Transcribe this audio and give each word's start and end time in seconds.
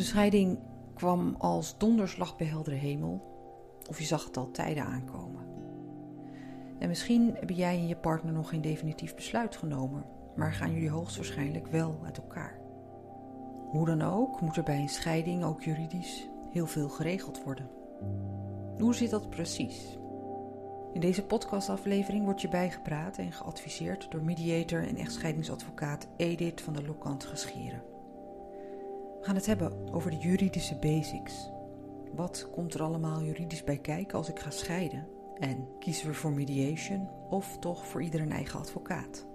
De 0.00 0.06
scheiding 0.06 0.58
kwam 0.94 1.34
als 1.38 1.78
donderslag 1.78 2.36
bij 2.36 2.46
heldere 2.46 2.76
hemel, 2.76 3.22
of 3.88 3.98
je 3.98 4.04
zag 4.04 4.24
het 4.24 4.36
al 4.36 4.50
tijden 4.50 4.84
aankomen. 4.84 5.46
En 6.78 6.88
misschien 6.88 7.34
hebben 7.34 7.56
jij 7.56 7.74
en 7.74 7.86
je 7.86 7.96
partner 7.96 8.32
nog 8.32 8.48
geen 8.48 8.60
definitief 8.60 9.14
besluit 9.14 9.56
genomen, 9.56 10.04
maar 10.36 10.52
gaan 10.52 10.72
jullie 10.72 10.90
hoogstwaarschijnlijk 10.90 11.66
wel 11.66 12.00
uit 12.04 12.16
elkaar. 12.16 12.60
Hoe 13.70 13.86
dan 13.86 14.02
ook, 14.02 14.40
moet 14.40 14.56
er 14.56 14.62
bij 14.62 14.80
een 14.80 14.88
scheiding 14.88 15.44
ook 15.44 15.62
juridisch 15.62 16.28
heel 16.50 16.66
veel 16.66 16.88
geregeld 16.88 17.42
worden. 17.44 17.70
Hoe 18.78 18.94
zit 18.94 19.10
dat 19.10 19.30
precies? 19.30 19.98
In 20.92 21.00
deze 21.00 21.24
podcastaflevering 21.24 22.24
wordt 22.24 22.40
je 22.40 22.48
bijgepraat 22.48 23.18
en 23.18 23.32
geadviseerd 23.32 24.10
door 24.10 24.22
mediator 24.22 24.88
en 24.88 24.96
echtscheidingsadvocaat 24.96 26.06
Edith 26.16 26.60
van 26.60 26.72
der 26.72 26.86
Lokant 26.86 27.24
Gescheren. 27.24 27.98
We 29.20 29.26
gaan 29.26 29.34
het 29.34 29.46
hebben 29.46 29.92
over 29.92 30.10
de 30.10 30.16
juridische 30.16 30.76
basics. 30.76 31.50
Wat 32.12 32.48
komt 32.52 32.74
er 32.74 32.82
allemaal 32.82 33.22
juridisch 33.22 33.64
bij 33.64 33.78
kijken 33.78 34.18
als 34.18 34.28
ik 34.28 34.38
ga 34.38 34.50
scheiden? 34.50 35.08
En 35.38 35.68
kiezen 35.78 36.06
we 36.06 36.14
voor 36.14 36.32
mediation 36.32 37.08
of 37.28 37.58
toch 37.58 37.86
voor 37.86 38.02
ieder 38.02 38.20
een 38.20 38.32
eigen 38.32 38.58
advocaat? 38.58 39.26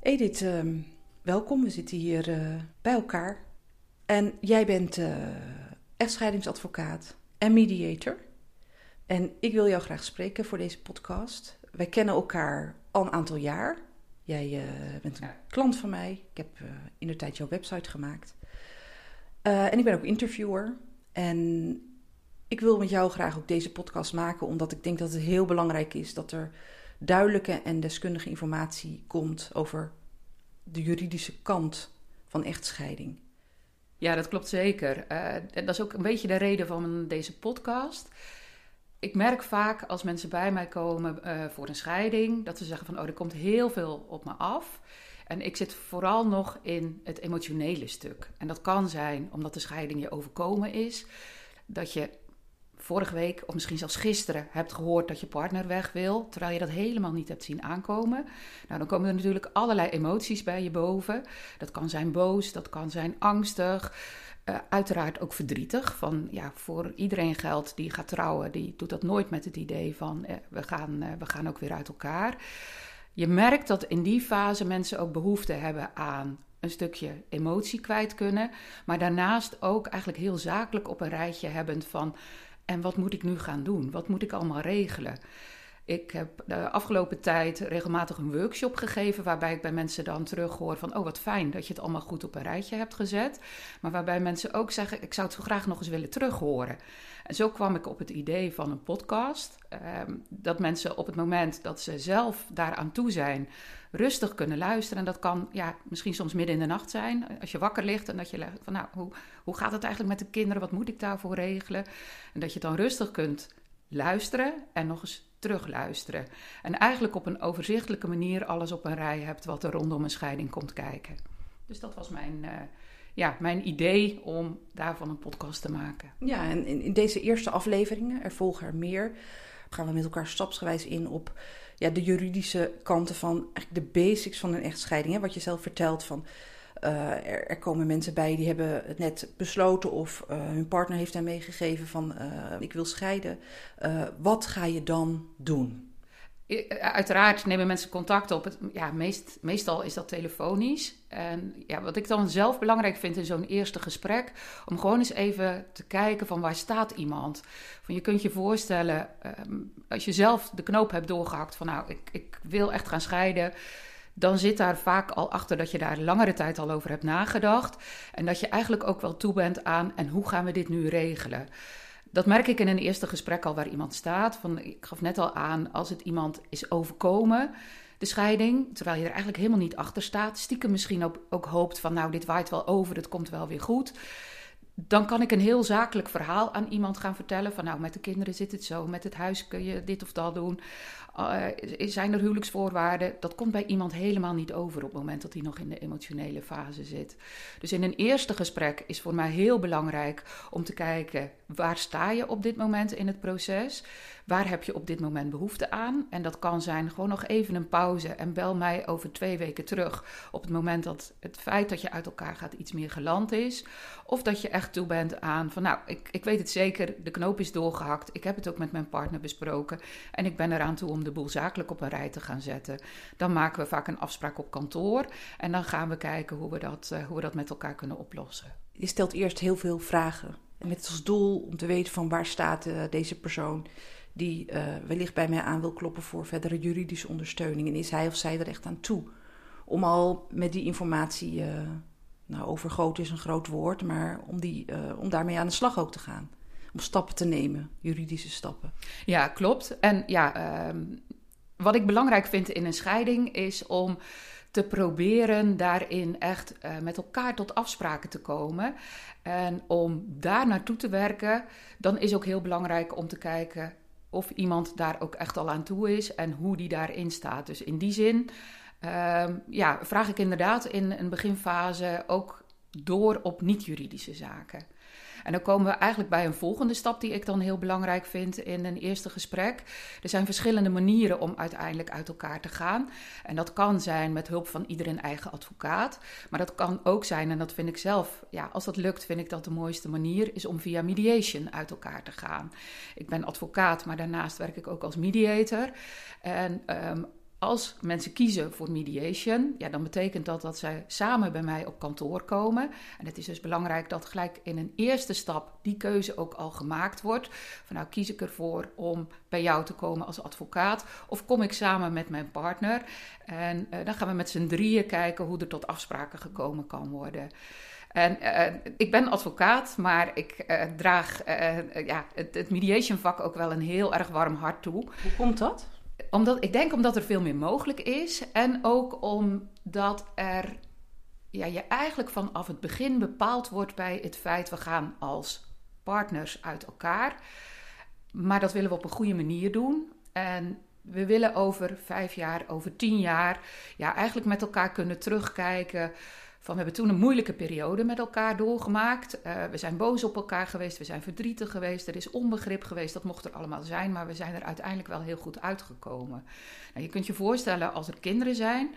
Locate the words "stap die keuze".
305.12-306.16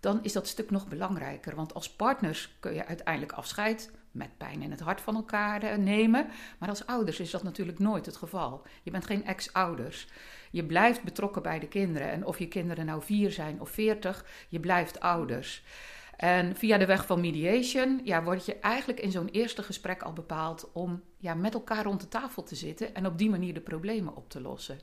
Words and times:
dan 0.00 0.18
is 0.22 0.32
dat 0.32 0.46
stuk 0.46 0.70
nog 0.70 0.88
belangrijker. 0.88 1.54
Want 1.54 1.74
als 1.74 1.90
partners 1.90 2.56
kun 2.60 2.74
je 2.74 2.86
uiteindelijk 2.86 3.32
afscheid 3.32 3.90
met 4.10 4.36
pijn 4.36 4.62
in 4.62 4.70
het 4.70 4.80
hart 4.80 5.00
van 5.00 5.14
elkaar 5.14 5.62
eh, 5.62 5.76
nemen. 5.76 6.26
Maar 6.58 6.68
als 6.68 6.86
ouders 6.86 7.20
is 7.20 7.30
dat 7.30 7.42
natuurlijk 7.42 7.78
nooit 7.78 8.06
het 8.06 8.16
geval. 8.16 8.62
Je 8.82 8.90
bent 8.90 9.06
geen 9.06 9.24
ex-ouders. 9.24 10.08
Je 10.50 10.64
blijft 10.64 11.02
betrokken 11.02 11.42
bij 11.42 11.58
de 11.58 11.68
kinderen. 11.68 12.10
En 12.10 12.26
of 12.26 12.38
je 12.38 12.48
kinderen 12.48 12.86
nou 12.86 13.02
vier 13.02 13.30
zijn 13.30 13.60
of 13.60 13.70
veertig, 13.70 14.24
je 14.48 14.60
blijft 14.60 15.00
ouders. 15.00 15.62
En 16.22 16.56
via 16.56 16.78
de 16.78 16.86
weg 16.86 17.06
van 17.06 17.20
mediation 17.20 18.00
ja, 18.04 18.22
word 18.22 18.46
je 18.46 18.58
eigenlijk 18.58 19.00
in 19.00 19.10
zo'n 19.10 19.28
eerste 19.28 19.62
gesprek 19.62 20.02
al 20.02 20.12
bepaald 20.12 20.70
om 20.72 21.02
ja, 21.18 21.34
met 21.34 21.54
elkaar 21.54 21.84
rond 21.84 22.00
de 22.00 22.08
tafel 22.08 22.42
te 22.42 22.54
zitten 22.54 22.94
en 22.94 23.06
op 23.06 23.18
die 23.18 23.30
manier 23.30 23.54
de 23.54 23.60
problemen 23.60 24.16
op 24.16 24.28
te 24.28 24.40
lossen. 24.40 24.78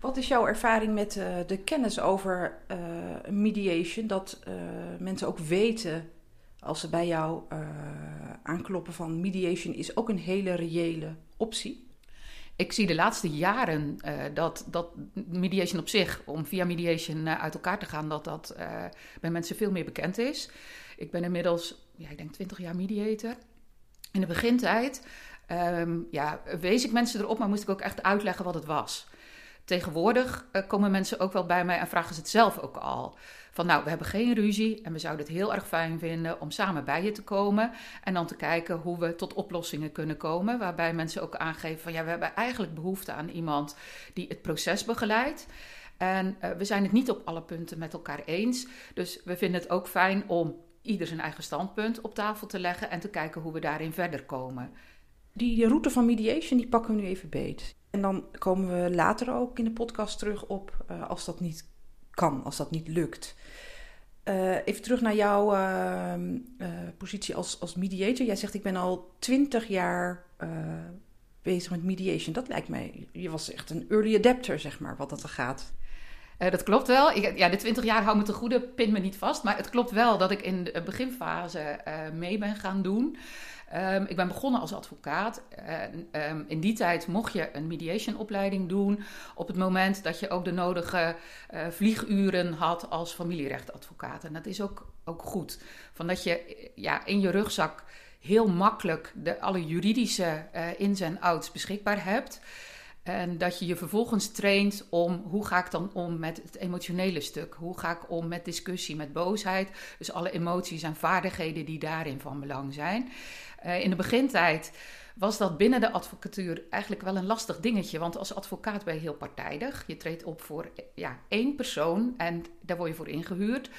Wat 0.00 0.16
is 0.16 0.28
jouw 0.28 0.46
ervaring 0.46 0.94
met 0.94 1.16
uh, 1.16 1.36
de 1.46 1.58
kennis 1.58 2.00
over 2.00 2.58
uh, 2.68 3.32
mediation? 3.32 4.06
Dat 4.06 4.42
uh, 4.48 4.54
mensen 4.98 5.28
ook 5.28 5.38
weten 5.38 6.10
als 6.58 6.80
ze 6.80 6.88
bij 6.88 7.06
jou 7.06 7.42
aankloppen 8.42 8.92
van 8.92 9.20
mediation 9.20 9.74
is 9.74 9.96
ook 9.96 10.08
een 10.08 10.18
hele 10.18 10.54
reële 10.54 11.14
optie? 11.36 11.91
Ik 12.62 12.72
zie 12.72 12.86
de 12.86 12.94
laatste 12.94 13.28
jaren 13.28 13.96
uh, 14.04 14.12
dat, 14.34 14.64
dat 14.66 14.88
mediation 15.14 15.80
op 15.80 15.88
zich, 15.88 16.22
om 16.24 16.46
via 16.46 16.64
mediation 16.64 17.26
uh, 17.26 17.42
uit 17.42 17.54
elkaar 17.54 17.78
te 17.78 17.86
gaan, 17.86 18.08
dat 18.08 18.24
dat 18.24 18.54
uh, 18.58 18.84
bij 19.20 19.30
mensen 19.30 19.56
veel 19.56 19.70
meer 19.70 19.84
bekend 19.84 20.18
is. 20.18 20.50
Ik 20.96 21.10
ben 21.10 21.24
inmiddels, 21.24 21.88
ja, 21.96 22.08
ik 22.08 22.16
denk 22.16 22.32
20 22.32 22.58
jaar 22.58 22.76
mediator. 22.76 23.34
In 24.12 24.20
de 24.20 24.26
begintijd 24.26 25.06
um, 25.50 26.06
ja, 26.10 26.42
wees 26.60 26.84
ik 26.84 26.92
mensen 26.92 27.20
erop, 27.20 27.38
maar 27.38 27.48
moest 27.48 27.62
ik 27.62 27.68
ook 27.68 27.80
echt 27.80 28.02
uitleggen 28.02 28.44
wat 28.44 28.54
het 28.54 28.64
was. 28.64 29.06
Tegenwoordig 29.64 30.46
komen 30.68 30.90
mensen 30.90 31.20
ook 31.20 31.32
wel 31.32 31.46
bij 31.46 31.64
mij 31.64 31.78
en 31.78 31.88
vragen 31.88 32.14
ze 32.14 32.20
het 32.20 32.30
zelf 32.30 32.58
ook 32.58 32.76
al. 32.76 33.16
Van 33.54 33.66
nou, 33.66 33.84
we 33.84 33.88
hebben 33.88 34.06
geen 34.06 34.34
ruzie 34.34 34.82
en 34.82 34.92
we 34.92 34.98
zouden 34.98 35.26
het 35.26 35.34
heel 35.34 35.54
erg 35.54 35.68
fijn 35.68 35.98
vinden 35.98 36.40
om 36.40 36.50
samen 36.50 36.84
bij 36.84 37.02
je 37.02 37.12
te 37.12 37.22
komen. 37.22 37.70
En 38.04 38.14
dan 38.14 38.26
te 38.26 38.36
kijken 38.36 38.76
hoe 38.76 38.98
we 38.98 39.14
tot 39.14 39.34
oplossingen 39.34 39.92
kunnen 39.92 40.16
komen. 40.16 40.58
Waarbij 40.58 40.94
mensen 40.94 41.22
ook 41.22 41.36
aangeven 41.36 41.80
van 41.80 41.92
ja, 41.92 42.04
we 42.04 42.10
hebben 42.10 42.34
eigenlijk 42.34 42.74
behoefte 42.74 43.12
aan 43.12 43.28
iemand 43.28 43.76
die 44.12 44.28
het 44.28 44.42
proces 44.42 44.84
begeleidt. 44.84 45.46
En 45.96 46.36
uh, 46.44 46.50
we 46.50 46.64
zijn 46.64 46.82
het 46.82 46.92
niet 46.92 47.10
op 47.10 47.22
alle 47.24 47.42
punten 47.42 47.78
met 47.78 47.92
elkaar 47.92 48.22
eens. 48.24 48.66
Dus 48.94 49.20
we 49.24 49.36
vinden 49.36 49.60
het 49.60 49.70
ook 49.70 49.88
fijn 49.88 50.28
om 50.28 50.56
ieder 50.82 51.06
zijn 51.06 51.20
eigen 51.20 51.42
standpunt 51.42 52.00
op 52.00 52.14
tafel 52.14 52.46
te 52.46 52.58
leggen 52.58 52.90
en 52.90 53.00
te 53.00 53.10
kijken 53.10 53.40
hoe 53.40 53.52
we 53.52 53.60
daarin 53.60 53.92
verder 53.92 54.24
komen. 54.24 54.72
Die 55.32 55.66
route 55.68 55.90
van 55.90 56.04
mediation, 56.04 56.58
die 56.58 56.68
pakken 56.68 56.94
we 56.94 57.00
nu 57.00 57.06
even 57.06 57.28
beet. 57.28 57.74
En 57.92 58.02
dan 58.02 58.24
komen 58.38 58.82
we 58.82 58.94
later 58.94 59.34
ook 59.34 59.58
in 59.58 59.64
de 59.64 59.70
podcast 59.70 60.18
terug 60.18 60.46
op 60.46 60.84
uh, 60.90 61.08
als 61.08 61.24
dat 61.24 61.40
niet 61.40 61.68
kan, 62.10 62.44
als 62.44 62.56
dat 62.56 62.70
niet 62.70 62.88
lukt. 62.88 63.34
Uh, 64.24 64.66
even 64.66 64.82
terug 64.82 65.00
naar 65.00 65.14
jouw 65.14 65.54
uh, 65.54 66.14
uh, 66.58 66.68
positie 66.96 67.34
als, 67.34 67.60
als 67.60 67.74
mediator. 67.74 68.26
Jij 68.26 68.36
zegt, 68.36 68.54
ik 68.54 68.62
ben 68.62 68.76
al 68.76 69.10
twintig 69.18 69.68
jaar 69.68 70.24
bezig 71.42 71.70
met 71.70 71.84
mediation. 71.84 72.34
Dat 72.34 72.48
lijkt 72.48 72.68
mij, 72.68 73.08
je 73.12 73.30
was 73.30 73.52
echt 73.52 73.70
een 73.70 73.86
early 73.88 74.16
adapter, 74.16 74.58
zeg 74.58 74.80
maar, 74.80 74.96
wat 74.96 75.10
dat 75.10 75.22
er 75.22 75.28
gaat. 75.28 75.72
Dat 76.50 76.62
klopt 76.62 76.86
wel. 76.86 77.10
Ik, 77.10 77.38
ja, 77.38 77.48
de 77.48 77.56
20 77.56 77.84
jaar 77.84 78.02
hou 78.02 78.16
me 78.16 78.22
te 78.22 78.32
goede, 78.32 78.60
pin 78.60 78.92
me 78.92 78.98
niet 78.98 79.16
vast. 79.16 79.42
Maar 79.42 79.56
het 79.56 79.70
klopt 79.70 79.90
wel 79.90 80.18
dat 80.18 80.30
ik 80.30 80.42
in 80.42 80.64
de 80.64 80.82
beginfase 80.84 81.80
mee 82.12 82.38
ben 82.38 82.56
gaan 82.56 82.82
doen. 82.82 83.16
Um, 83.74 84.04
ik 84.08 84.16
ben 84.16 84.28
begonnen 84.28 84.60
als 84.60 84.74
advocaat. 84.74 85.42
Um, 86.30 86.44
in 86.48 86.60
die 86.60 86.74
tijd 86.74 87.06
mocht 87.06 87.32
je 87.32 87.48
een 87.52 87.66
mediation-opleiding 87.66 88.68
doen. 88.68 89.02
op 89.34 89.46
het 89.46 89.56
moment 89.56 90.02
dat 90.02 90.20
je 90.20 90.30
ook 90.30 90.44
de 90.44 90.52
nodige 90.52 91.16
uh, 91.54 91.60
vlieguren 91.70 92.52
had 92.52 92.90
als 92.90 93.12
familierechtadvocaat. 93.12 94.24
En 94.24 94.32
dat 94.32 94.46
is 94.46 94.60
ook, 94.60 94.92
ook 95.04 95.22
goed. 95.22 95.58
Van 95.92 96.06
dat 96.06 96.22
je 96.22 96.70
ja, 96.74 97.06
in 97.06 97.20
je 97.20 97.30
rugzak 97.30 97.84
heel 98.20 98.48
makkelijk 98.48 99.12
de, 99.14 99.40
alle 99.40 99.66
juridische 99.66 100.46
ins 100.76 101.00
en 101.00 101.20
outs 101.20 101.52
beschikbaar 101.52 102.04
hebt. 102.04 102.40
En 103.02 103.38
dat 103.38 103.58
je 103.58 103.66
je 103.66 103.76
vervolgens 103.76 104.32
traint 104.32 104.86
om 104.90 105.22
hoe 105.28 105.46
ga 105.46 105.64
ik 105.64 105.70
dan 105.70 105.90
om 105.94 106.18
met 106.18 106.42
het 106.42 106.56
emotionele 106.56 107.20
stuk? 107.20 107.54
Hoe 107.54 107.78
ga 107.78 107.90
ik 107.90 108.10
om 108.10 108.28
met 108.28 108.44
discussie, 108.44 108.96
met 108.96 109.12
boosheid? 109.12 109.70
Dus 109.98 110.12
alle 110.12 110.30
emoties 110.30 110.82
en 110.82 110.96
vaardigheden 110.96 111.64
die 111.64 111.78
daarin 111.78 112.20
van 112.20 112.40
belang 112.40 112.74
zijn. 112.74 113.12
Uh, 113.66 113.80
in 113.80 113.90
de 113.90 113.96
begintijd 113.96 114.72
was 115.14 115.38
dat 115.38 115.56
binnen 115.56 115.80
de 115.80 115.92
advocatuur 115.92 116.62
eigenlijk 116.70 117.02
wel 117.02 117.16
een 117.16 117.26
lastig 117.26 117.60
dingetje. 117.60 117.98
Want 117.98 118.16
als 118.16 118.34
advocaat 118.34 118.84
ben 118.84 118.94
je 118.94 119.00
heel 119.00 119.14
partijdig. 119.14 119.84
Je 119.86 119.96
treedt 119.96 120.24
op 120.24 120.42
voor 120.42 120.70
ja, 120.94 121.18
één 121.28 121.56
persoon 121.56 122.14
en 122.16 122.44
daar 122.60 122.76
word 122.76 122.88
je 122.88 122.96
voor 122.96 123.08
ingehuurd. 123.08 123.70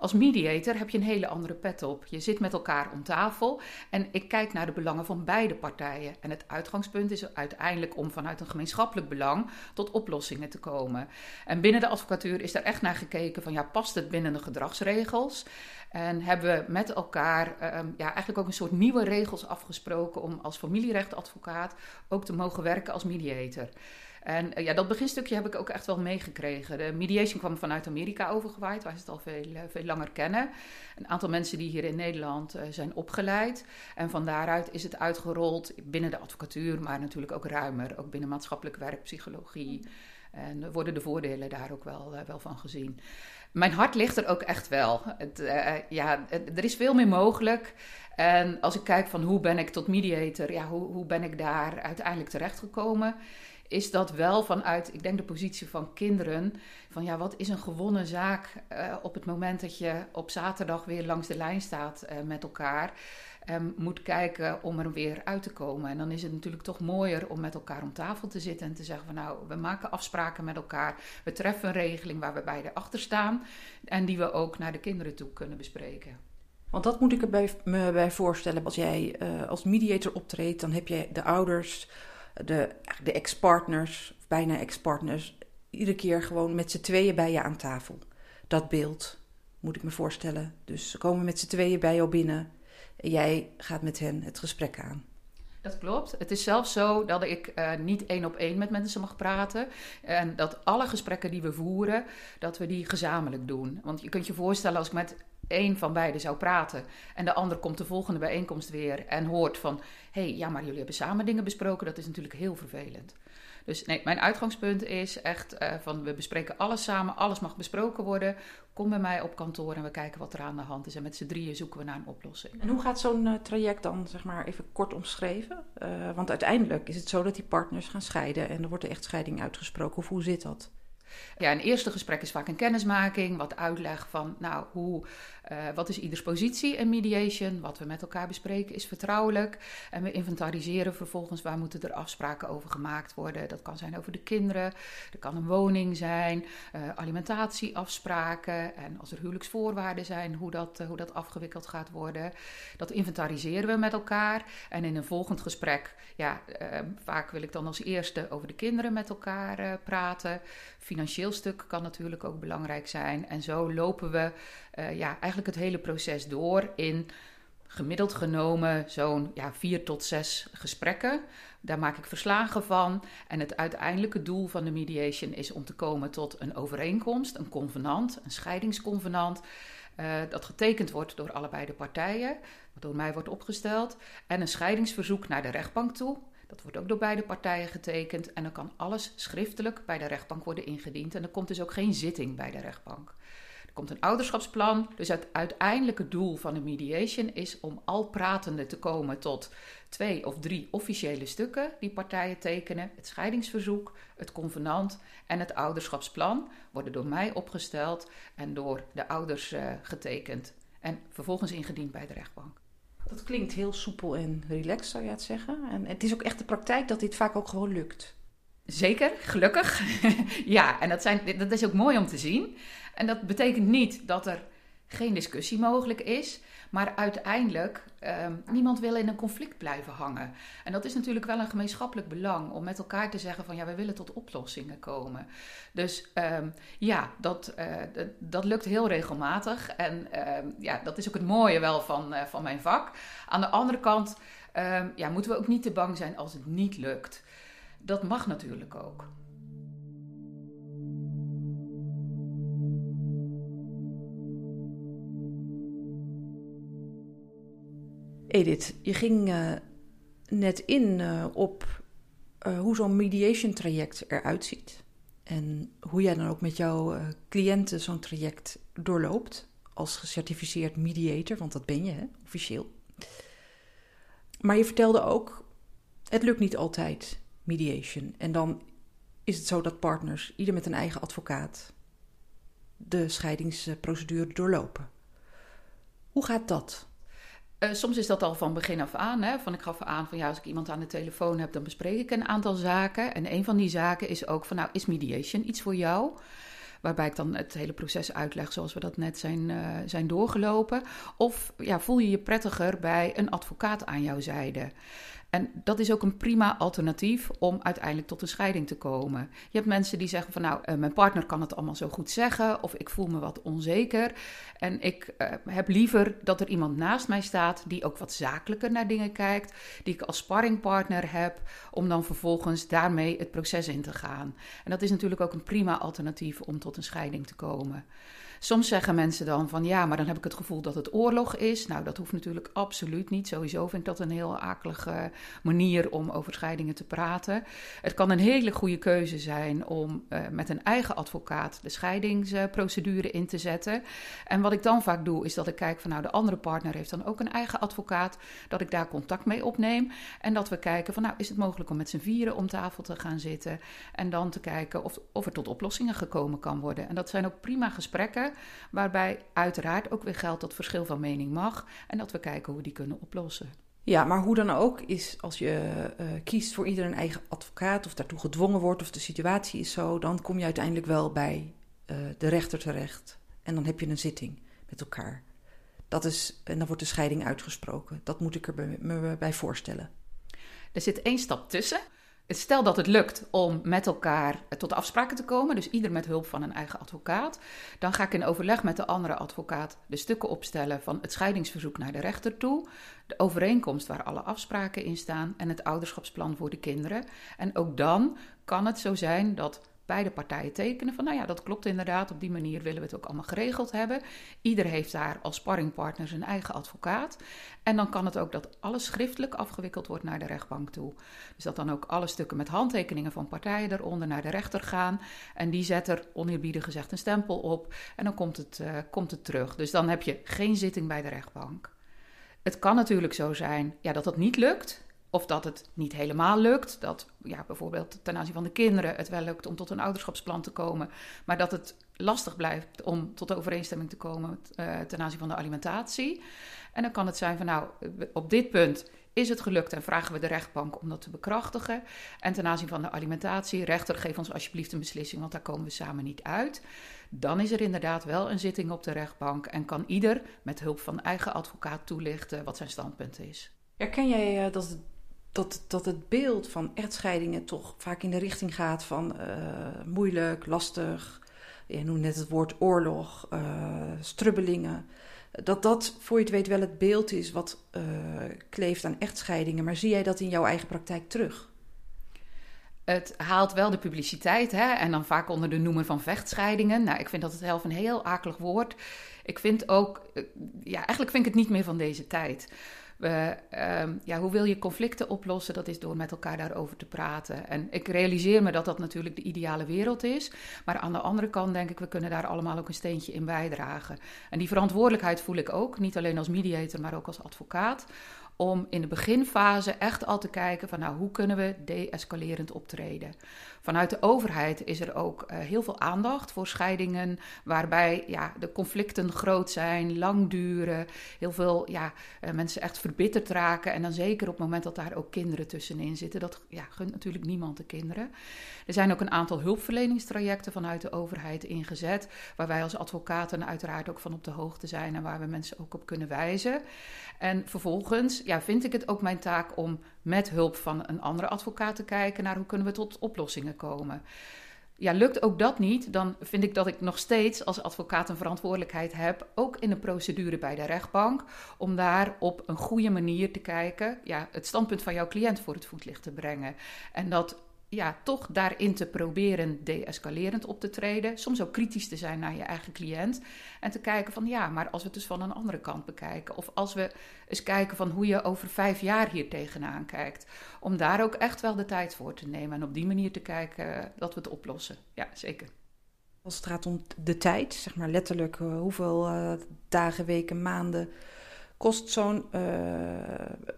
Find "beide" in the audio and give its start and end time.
5.24-5.54, 72.42-72.74, 186.98-187.22, 399.90-400.10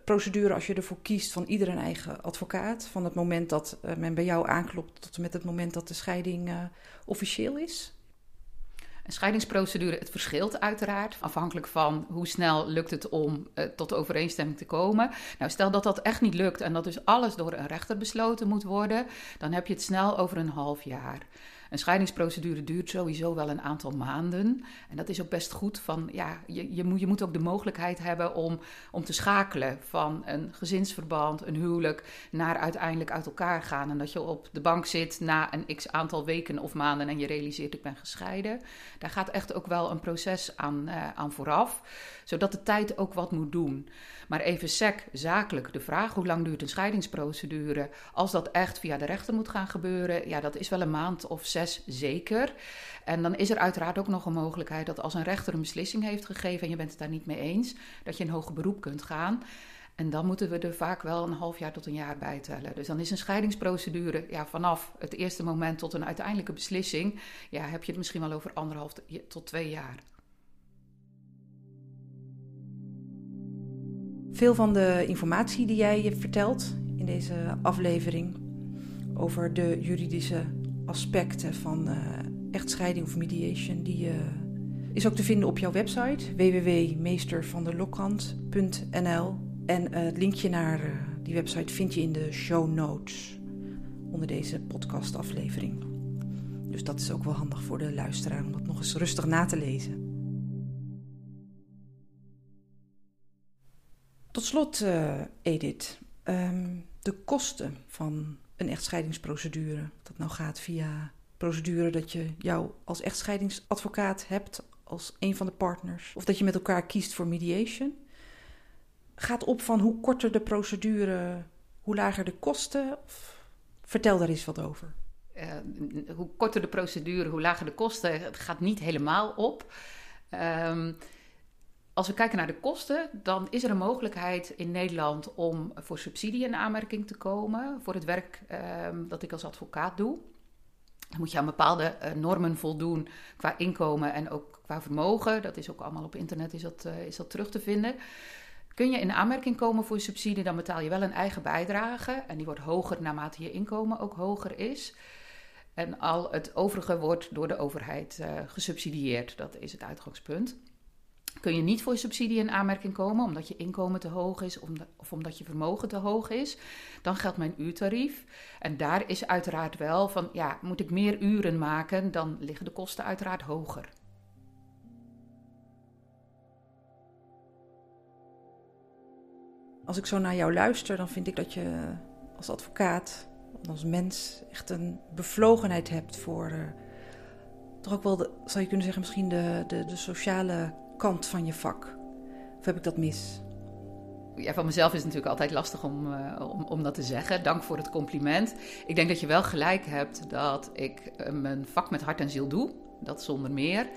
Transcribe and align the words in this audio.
procedure 0.05 0.55
als 0.55 0.67
je 0.67 0.75
ervoor 0.75 0.97
kiest 1.03 1.33
van 1.33 1.45
ieder 1.45 1.69
een 1.69 1.79
eigen 1.79 2.23
advocaat. 2.23 2.85
Van 2.85 3.05
het 3.05 3.15
moment 3.15 3.49
dat 3.49 3.79
uh, 3.85 3.95
men 3.95 4.15
bij 4.15 4.25
jou 4.25 4.49
aanklopt 4.49 5.01
tot 5.01 5.17
en 5.17 5.23
met 5.23 5.33
het 5.33 5.45
moment 5.45 5.73
dat 5.73 5.89
de 5.89 5.95
scheiding 5.95 6.49
uh, 6.49 6.63
officieel 7.07 7.57
is? 7.57 7.95
Een 9.05 9.13
scheidingsprocedure, 9.13 9.99
het 9.99 10.11
verschilt 10.11 10.61
uiteraard. 10.61 11.17
Afhankelijk 11.21 11.67
van 11.67 12.07
hoe 12.09 12.27
snel 12.27 12.69
lukt 12.69 12.91
het 12.91 13.09
om 13.09 13.49
tot 13.77 13.95
overeenstemming 13.95 14.59
te 14.59 14.67
komen. 14.67 15.11
Nou, 15.39 15.51
stel 15.51 15.71
dat 15.71 15.83
dat 15.83 16.03
echt 16.03 16.21
niet 16.21 16.35
lukt 16.35 16.61
en 16.61 16.73
dat 16.73 16.85
dus 16.85 17.05
alles 17.05 17.35
door 17.35 17.53
een 17.53 17.67
rechter 17.67 17.97
besloten 17.97 18.49
moet 18.49 18.63
worden, 18.63 19.07
dan 19.39 19.53
heb 19.53 19.67
je 19.67 19.73
het 19.73 19.83
snel 19.83 20.19
over 20.19 20.37
een 20.37 20.49
half 20.49 20.83
jaar. 20.83 21.27
Een 21.73 21.79
scheidingsprocedure 21.79 22.65
duurt 22.65 22.91
sowieso 22.91 23.35
wel 23.35 23.51
een 23.51 23.61
aantal 23.61 23.91
maanden. 23.91 24.65
En 24.91 24.97
dat 24.97 25.09
is 25.09 25.23
ook 25.23 25.29
best 25.29 25.53
goed. 25.53 25.81
Van, 25.81 26.09
ja, 26.13 26.41
je, 26.47 26.75
je, 26.75 27.07
moet, 27.07 27.23
ook 27.23 27.33
de 27.33 27.39
mogelijkheid 27.39 27.99
hebben 27.99 28.35
om, 28.35 28.61
om 28.91 29.05
te 29.05 29.13
schakelen 29.13 29.79
van 29.81 30.23
een 30.27 30.49
gezinsverband, 30.53 31.47
een 31.47 31.55
huwelijk, 31.55 32.29
naar 32.31 32.57
uiteindelijk 32.57 33.11
uit 33.11 33.27
elkaar 33.27 33.63
gaan. 33.63 33.91
En 33.91 33.99
dat 33.99 34.13
je 34.13 34.21
op 34.21 34.49
de 34.53 34.61
bank 34.61 34.87
zit 34.87 35.21
na 35.21 35.55
een 35.55 35.77
x 35.77 35.89
aantal 35.89 36.25
weken 36.25 36.59
of 36.59 36.75
maanden 36.75 37.09
en 37.09 37.19
je 37.19 37.27
realiseert 37.27 37.75
ik 37.75 37.83
ben 37.83 37.97
gescheiden. 37.97 38.61
Daar 38.99 39.11
gaat 39.11 39.29
echt 39.29 39.55
ook 39.55 39.67
wel 39.67 39.91
een 39.91 40.01
proces 40.01 40.57
aan, 40.57 40.85
uh, 40.89 41.13
aan 41.15 41.33
vooraf, 41.33 41.83
zodat 42.25 42.53
de 42.53 42.63
tijd 42.63 42.99
ook 42.99 43.15
wat 43.15 43.33
moet 43.33 43.53
doen. 43.53 43.89
Maar 44.29 44.41
even 44.41 44.69
sec, 44.69 45.05
zakelijk, 45.13 45.73
de 45.73 45.81
vraag 45.81 46.15
hoe 46.15 46.27
lang 46.27 46.45
duurt 46.45 46.63
een 46.63 46.69
scheidingsprocedure? 46.69 47.91
Als 48.13 48.31
dat 48.31 48.51
echt 48.51 48.79
via 48.79 48.97
de 48.97 49.05
rechter 49.05 49.35
moet 49.35 49.49
gaan 49.49 49.67
gebeuren, 49.67 50.29
ja, 50.29 50.41
dat 50.41 50.57
is 50.57 50.69
wel 50.69 50.81
een 50.81 50.91
maand 50.91 51.27
of 51.27 51.47
zes 51.47 51.62
zeker. 51.87 52.55
En 53.05 53.23
dan 53.23 53.35
is 53.35 53.51
er 53.51 53.59
uiteraard 53.59 53.99
ook 53.99 54.09
nog 54.09 54.27
een 54.27 54.33
mogelijkheid 54.33 54.87
dat 54.87 55.01
als 55.01 55.15
een 55.15 55.23
rechter 55.23 55.55
een 55.55 55.61
beslissing 55.61 56.05
heeft 56.05 56.27
gegeven 56.27 56.63
en 56.63 56.71
je 56.71 56.77
bent 56.77 56.91
het 56.91 56.99
daar 56.99 57.09
niet 57.09 57.27
mee 57.27 57.39
eens, 57.39 57.75
dat 58.05 58.17
je 58.17 58.25
in 58.25 58.31
hoger 58.31 58.53
beroep 58.53 58.81
kunt 58.81 59.03
gaan. 59.03 59.43
En 59.95 60.11
dan 60.11 60.27
moeten 60.27 60.51
we 60.51 60.59
er 60.59 60.75
vaak 60.75 61.03
wel 61.03 61.25
een 61.25 61.33
half 61.33 61.59
jaar 61.59 61.73
tot 61.73 61.87
een 61.87 61.95
jaar 61.95 62.19
bij 62.19 62.39
tellen. 62.39 62.75
Dus 62.75 62.87
dan 62.87 63.01
is 63.01 63.11
een 63.11 63.17
scheidingsprocedure 63.17 64.27
ja, 64.31 64.47
vanaf 64.47 64.93
het 64.99 65.15
eerste 65.15 65.45
moment 65.45 65.79
tot 65.79 65.93
een 65.93 66.05
uiteindelijke 66.05 66.53
beslissing. 66.53 67.21
Ja, 67.51 67.63
heb 67.63 67.83
je 67.85 67.91
het 67.91 67.97
misschien 67.97 68.21
wel 68.21 68.33
over 68.33 68.51
anderhalf 68.55 68.93
tot 69.29 69.47
twee 69.47 69.71
jaar. 69.71 69.95
Veel 74.33 74.55
van 74.55 74.73
de 74.73 75.05
informatie 75.07 75.67
die 75.67 75.77
jij 75.77 76.17
vertelt 76.19 76.75
in 76.97 77.07
deze 77.07 77.59
aflevering 77.63 78.37
over 79.15 79.55
de 79.55 79.79
juridische 79.81 80.45
aspecten 80.87 81.55
van 81.55 81.89
uh, 81.89 82.19
echtscheiding 82.51 83.07
of 83.07 83.17
mediation, 83.17 83.83
die 83.83 84.07
uh, 84.07 84.15
is 84.93 85.07
ook 85.07 85.15
te 85.15 85.23
vinden 85.23 85.49
op 85.49 85.59
jouw 85.59 85.73
website 85.73 86.37
www.meestervandelokhand.nl. 86.37 89.35
En 89.67 89.83
uh, 89.83 89.89
het 89.91 90.19
linkje 90.19 90.49
naar 90.49 91.09
die 91.23 91.35
website 91.35 91.73
vind 91.73 91.95
je 91.95 92.01
in 92.01 92.13
de 92.13 92.33
show 92.33 92.73
notes 92.73 93.41
onder 94.11 94.27
deze 94.27 94.61
podcastaflevering. 94.61 95.85
Dus 96.71 96.85
dat 96.85 97.01
is 97.01 97.11
ook 97.11 97.25
wel 97.25 97.35
handig 97.35 97.63
voor 97.63 97.79
de 97.79 97.95
luisteraar 97.95 98.45
om 98.45 98.53
dat 98.53 98.67
nog 98.67 98.79
eens 98.79 98.97
rustig 98.97 99.27
na 99.27 99.45
te 99.45 99.57
lezen. 99.57 100.11
Tot 104.31 104.45
slot, 104.45 104.85
Edith, 105.43 106.01
um, 106.25 106.85
de 107.03 107.13
kosten 107.13 107.77
van 107.87 108.37
echtscheidingsprocedure. 108.69 109.89
Dat 110.03 110.19
nou 110.19 110.31
gaat 110.31 110.61
via 110.61 111.13
procedure 111.37 111.91
dat 111.91 112.13
je 112.13 112.31
jou 112.39 112.71
als 112.85 113.01
echtscheidingsadvocaat 113.01 114.29
hebt 114.29 114.63
als 114.85 115.17
een 115.19 115.37
van 115.37 115.47
de 115.47 115.53
partners, 115.53 116.13
of 116.15 116.25
dat 116.25 116.39
je 116.39 116.45
met 116.45 116.55
elkaar 116.55 116.87
kiest 116.87 117.15
voor 117.15 117.27
mediation, 117.27 118.07
gaat 119.15 119.45
op 119.45 119.61
van 119.61 119.81
hoe 119.81 120.01
korter 120.01 120.33
de 120.33 120.41
procedure, 120.41 121.43
hoe 121.81 121.95
lager 121.95 122.25
de 122.25 122.33
kosten. 122.33 122.99
Vertel 123.83 124.19
daar 124.19 124.29
eens 124.29 124.45
wat 124.45 124.59
over. 124.59 124.93
Uh, 125.37 125.45
hoe 126.17 126.29
korter 126.37 126.61
de 126.61 126.69
procedure, 126.69 127.29
hoe 127.29 127.41
lager 127.41 127.67
de 127.67 127.75
kosten. 127.75 128.21
Het 128.21 128.37
gaat 128.37 128.61
niet 128.61 128.79
helemaal 128.79 129.31
op. 129.31 129.73
Um, 130.31 130.97
als 131.95 132.07
we 132.07 132.15
kijken 132.15 132.37
naar 132.37 132.47
de 132.47 132.61
kosten, 132.61 133.11
dan 133.13 133.47
is 133.51 133.65
er 133.65 133.71
een 133.71 133.77
mogelijkheid 133.77 134.51
in 134.57 134.71
Nederland 134.71 135.35
om 135.35 135.73
voor 135.75 135.99
subsidie 135.99 136.45
in 136.45 136.55
aanmerking 136.55 137.07
te 137.07 137.17
komen 137.17 137.81
voor 137.83 137.95
het 137.95 138.05
werk 138.05 138.43
ehm, 138.49 139.09
dat 139.09 139.23
ik 139.23 139.33
als 139.33 139.45
advocaat 139.45 139.97
doe. 139.97 140.19
Dan 141.09 141.21
moet 141.21 141.33
je 141.33 141.39
aan 141.39 141.47
bepaalde 141.47 141.97
uh, 142.03 142.13
normen 142.13 142.57
voldoen 142.57 143.09
qua 143.37 143.59
inkomen 143.59 144.13
en 144.13 144.31
ook 144.31 144.61
qua 144.63 144.83
vermogen. 144.83 145.43
Dat 145.43 145.57
is 145.57 145.71
ook 145.71 145.81
allemaal 145.81 146.05
op 146.05 146.15
internet 146.15 146.53
is 146.53 146.63
dat, 146.63 146.85
uh, 146.87 147.07
is 147.07 147.17
dat 147.17 147.31
terug 147.31 147.51
te 147.51 147.61
vinden. 147.61 147.95
Kun 148.75 148.91
je 148.91 148.99
in 148.99 149.13
aanmerking 149.13 149.57
komen 149.57 149.85
voor 149.85 150.01
subsidie, 150.01 150.45
dan 150.45 150.57
betaal 150.57 150.81
je 150.81 150.89
wel 150.89 151.03
een 151.03 151.13
eigen 151.13 151.43
bijdrage. 151.43 152.13
En 152.27 152.37
die 152.37 152.47
wordt 152.47 152.61
hoger 152.61 153.03
naarmate 153.03 153.43
je 153.43 153.51
inkomen 153.51 153.99
ook 153.99 154.15
hoger 154.15 154.59
is. 154.59 154.95
En 155.75 155.99
al 155.99 156.31
het 156.31 156.57
overige 156.57 156.99
wordt 156.99 157.35
door 157.35 157.49
de 157.49 157.59
overheid 157.59 158.19
uh, 158.21 158.27
gesubsidieerd. 158.47 159.37
Dat 159.37 159.57
is 159.59 159.73
het 159.73 159.83
uitgangspunt 159.83 160.57
kun 161.41 161.57
je 161.57 161.63
niet 161.63 161.83
voor 161.83 161.97
subsidie 161.97 162.39
in 162.39 162.51
aanmerking 162.51 162.95
komen 162.95 163.25
omdat 163.25 163.49
je 163.49 163.57
inkomen 163.57 164.01
te 164.01 164.09
hoog 164.09 164.43
is 164.43 164.59
of 164.97 165.13
omdat 165.13 165.39
je 165.39 165.45
vermogen 165.45 165.89
te 165.89 165.97
hoog 165.97 166.31
is, 166.31 166.59
dan 167.03 167.17
geldt 167.17 167.37
mijn 167.37 167.55
uurtarief. 167.57 168.25
En 168.59 168.77
daar 168.77 169.09
is 169.09 169.27
uiteraard 169.27 169.77
wel 169.77 170.09
van, 170.09 170.29
ja, 170.33 170.59
moet 170.63 170.81
ik 170.81 170.91
meer 170.91 171.19
uren 171.19 171.59
maken, 171.59 172.11
dan 172.11 172.37
liggen 172.41 172.65
de 172.65 172.71
kosten 172.71 173.05
uiteraard 173.05 173.43
hoger. 173.43 173.89
Als 179.85 179.97
ik 179.97 180.07
zo 180.07 180.19
naar 180.19 180.35
jou 180.35 180.53
luister, 180.53 180.97
dan 180.97 181.09
vind 181.09 181.27
ik 181.27 181.37
dat 181.37 181.55
je 181.55 181.95
als 182.37 182.51
advocaat, 182.51 183.29
als 183.69 183.85
mens, 183.85 184.43
echt 184.51 184.71
een 184.71 185.01
bevlogenheid 185.15 185.89
hebt 185.89 186.17
voor. 186.17 186.51
Uh, 186.51 186.65
toch 187.81 187.93
ook 187.93 188.03
wel, 188.03 188.17
zou 188.45 188.61
je 188.61 188.67
kunnen 188.67 188.83
zeggen, 188.83 189.01
misschien 189.01 189.29
de, 189.29 189.65
de, 189.67 189.85
de 189.85 189.97
sociale 189.97 190.75
kant 191.03 191.27
van 191.27 191.47
je 191.47 191.53
vak? 191.53 191.97
Of 192.59 192.65
heb 192.65 192.77
ik 192.77 192.83
dat 192.83 192.97
mis? 192.97 193.43
Ja, 194.37 194.55
van 194.55 194.65
mezelf 194.65 194.89
is 194.89 194.97
het 194.97 195.05
natuurlijk 195.05 195.31
altijd 195.31 195.51
lastig 195.51 195.85
om, 195.85 196.07
uh, 196.07 196.51
om, 196.51 196.65
om 196.65 196.83
dat 196.83 196.95
te 196.95 197.03
zeggen. 197.03 197.43
Dank 197.43 197.63
voor 197.63 197.77
het 197.77 197.91
compliment. 197.91 198.55
Ik 198.87 198.97
denk 198.97 199.09
dat 199.09 199.21
je 199.21 199.27
wel 199.27 199.43
gelijk 199.43 199.87
hebt 199.87 200.31
dat 200.31 200.71
ik 200.73 201.13
uh, 201.17 201.33
mijn 201.33 201.67
vak 201.67 201.91
met 201.91 202.03
hart 202.03 202.21
en 202.21 202.31
ziel 202.31 202.49
doe. 202.49 202.71
Dat 203.01 203.23
zonder 203.23 203.51
meer. 203.51 203.89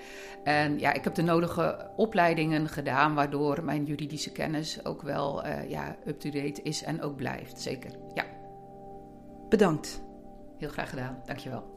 En 0.44 0.78
ja, 0.78 0.92
ik 0.92 1.04
heb 1.04 1.14
de 1.14 1.22
nodige 1.22 1.90
opleidingen 1.96 2.68
gedaan, 2.68 3.14
waardoor 3.14 3.64
mijn 3.64 3.84
juridische 3.84 4.32
kennis 4.32 4.84
ook 4.84 5.02
wel 5.02 5.46
uh, 5.46 5.70
ja, 5.70 5.96
up-to-date 6.06 6.62
is 6.62 6.82
en 6.82 7.02
ook 7.02 7.16
blijft. 7.16 7.60
Zeker, 7.60 7.90
ja. 8.14 8.24
Bedankt. 9.48 10.02
Heel 10.58 10.68
graag 10.68 10.90
gedaan, 10.90 11.22
dankjewel. 11.26 11.75